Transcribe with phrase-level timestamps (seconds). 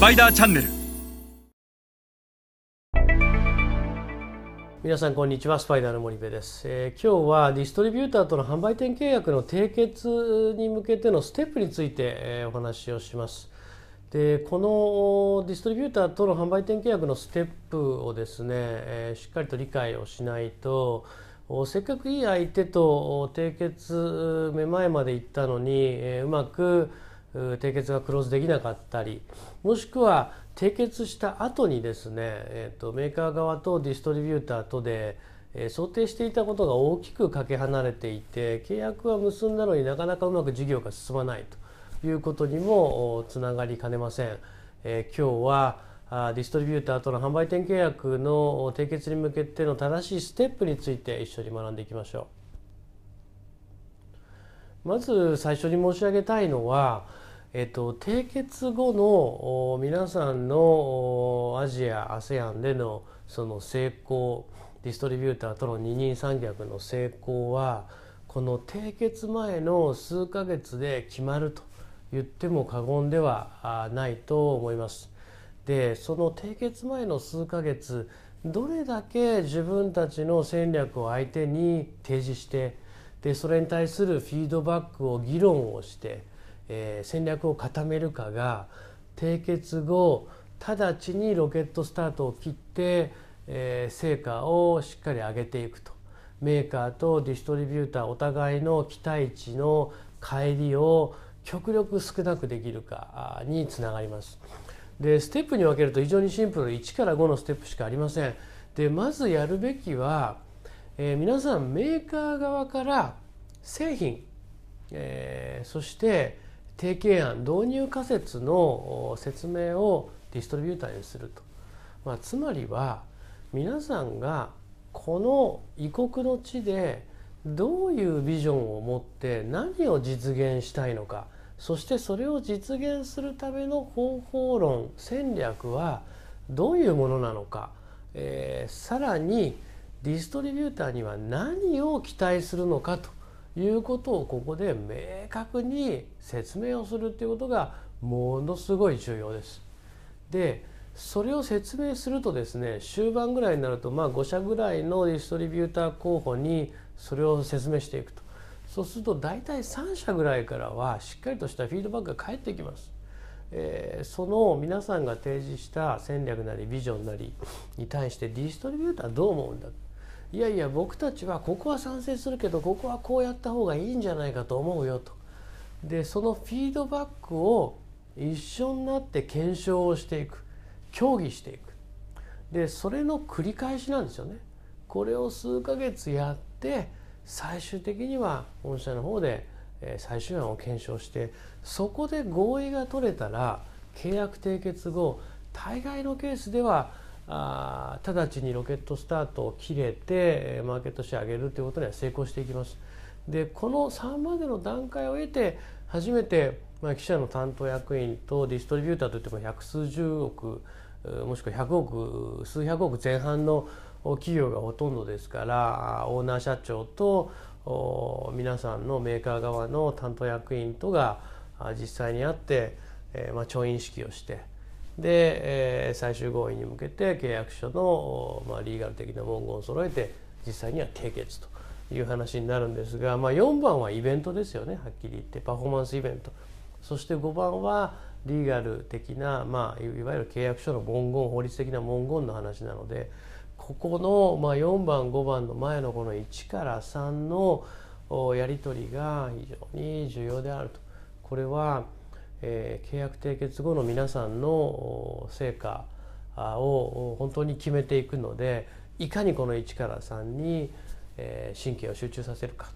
[0.00, 0.68] パイダーチャンネル。
[4.82, 13.50] 皆さんこんにちはスパイダーの森部です、えー今日はディストリビューターとの販売店契約の締結に向けてのステップについて、えーお話をします。
[14.10, 14.58] でこ
[15.42, 21.04] のディストリビューターとの販売店契約のステップをですね、えーしっかりと理解をしないと
[21.50, 26.90] おせっかくいい相手と締結目前まで行ったのに、えーうまく
[27.34, 29.22] 締結がクローズできなかったり
[29.62, 35.18] もしくは締結した後にですね、えー、とメーカー側とディストリビューターとで、
[35.54, 41.44] えー想定していたことが大きくかけ離れていて契約は結んだのになかなかうまく事業が進まない
[42.02, 44.38] ということにもおつながりかねません。
[44.84, 52.26] えー今日はあディストリビューターとの販売店契約の締結に向けての正しいステップについて一緒に学んでいきましょ
[54.84, 54.88] う。
[54.88, 57.04] まず最初に申し上げたいのは、
[57.52, 64.46] えっと、締結後の皆さんのアジア ASEAN でのその成功
[64.84, 67.88] ディストリビューターとの二人三脚の成功は
[68.28, 71.64] この締結前の数ヶ月で決まると
[72.12, 75.10] 言っても過言ではないと思います。
[75.66, 78.08] でその締結前の数ヶ月
[78.44, 82.76] どれだけ自分たちの戦略を相手に提示して
[83.22, 86.30] でそれに対するフィードバックを議論をして、
[86.72, 88.68] えー戦略を固めるかが
[89.16, 90.28] 締結後
[90.66, 93.12] 直ちにロケットスタートを切って、
[93.46, 95.92] えー成果をしっかり上げていくと
[96.40, 104.38] メーカーとディストリビューターお互いの期待値の乖離を極力少なくできるかにつながります。
[105.00, 108.34] でステップに分けると非常にシンプル1から5のステップしかありません。
[108.76, 110.38] でまずやるべきは、
[110.98, 113.16] えー皆さんメーカー側から
[113.62, 114.22] 製品、
[114.92, 116.38] えーそして
[116.80, 121.42] 提携案導入仮説の説明をディストリビューターにすると、
[122.06, 123.02] まあ、つまりは
[123.52, 124.48] 皆さんが
[124.92, 127.04] この異国の地で
[127.44, 131.26] どういうビジョンを持って何を実現したいのか
[131.58, 136.00] そしてそれを実現するための方法論戦略は
[136.48, 137.70] どういうものなのか、
[138.14, 139.58] えーさらに
[140.02, 143.19] ディストリビューターには何を期待するのかと。
[143.56, 149.62] いうことをここで明確に説明をするっていうことがものすごい重要です。
[150.30, 158.22] でそれを説明するとですね終盤ぐらいになるとまあ5社ぐらいのディストリビューター候補にそれを説明していくと
[158.68, 162.90] そうすると大体3社ぐらいからはしっかりとしたフィードバックが返ってきます。
[163.52, 167.32] えーその皆さんが提示した戦略なりビジョンなり
[167.76, 169.68] に対してディストリビューターはどう思うんだ
[170.32, 175.12] いやいや僕たちはここは賛成するけどここはこうやった方がいいんじゃないかと思うよと。
[175.82, 177.78] でそのフィードバックを
[178.16, 180.44] 一緒になって検証をしていく
[180.92, 181.72] 協議していく
[182.52, 184.36] でそれの繰り返しなんですよね。
[184.86, 186.88] これを数ヶ月やって
[187.24, 189.46] 最終的には御社の方で
[189.98, 191.32] 最終案を検証して
[191.62, 193.64] そこで合意が取れたら
[193.94, 195.20] 契約締結後
[195.52, 196.92] 大概のケースでは
[197.32, 202.76] あ直ちにロケットスタートを切れてマーケットシェア上げるということには成功していきます。
[203.28, 210.62] でこの3までの段階を経て初めて、まあ、記者の担当役員とディストリビューターといっても百数十億
[211.24, 213.68] もしくは100億数百億前半の
[214.02, 217.30] 企業がほとんどですからオーナー社長と
[218.34, 221.20] 皆さんのメーカー側の担当役員とが
[221.78, 222.76] 実際に会って、
[223.14, 224.40] えーまあ、調印式をして
[224.98, 230.14] で、えー最終合意に向けて契約書の、まあ、リーガル的な文言を揃えて
[230.46, 231.48] 実際には締結と
[231.92, 234.74] いう話になるんですが、まあ、4番はイベントですよね。
[234.74, 235.40] はっきり言って。
[235.40, 236.32] パフォーマンスイベント。
[236.82, 237.94] そして5番は
[238.26, 243.10] リーガル的な、まあ、いわゆる契約書の文言法律的な文言の話なので
[243.56, 247.64] ここの、まあ、4番5番の前のこの1から3の
[248.34, 250.80] やり取りが非常に重要であると。
[251.22, 251.84] これは、
[252.42, 255.84] えー契約締結後の皆さんの成果
[256.36, 260.70] を本当に決めていくのでいかにこの1から3に、
[261.16, 262.68] え神経を集中させるか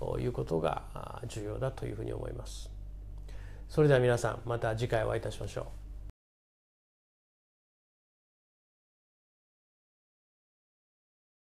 [0.00, 2.70] ということが重要だというふうに思います。
[3.68, 5.85] それでは皆さんまた次回お会いいたしましょう。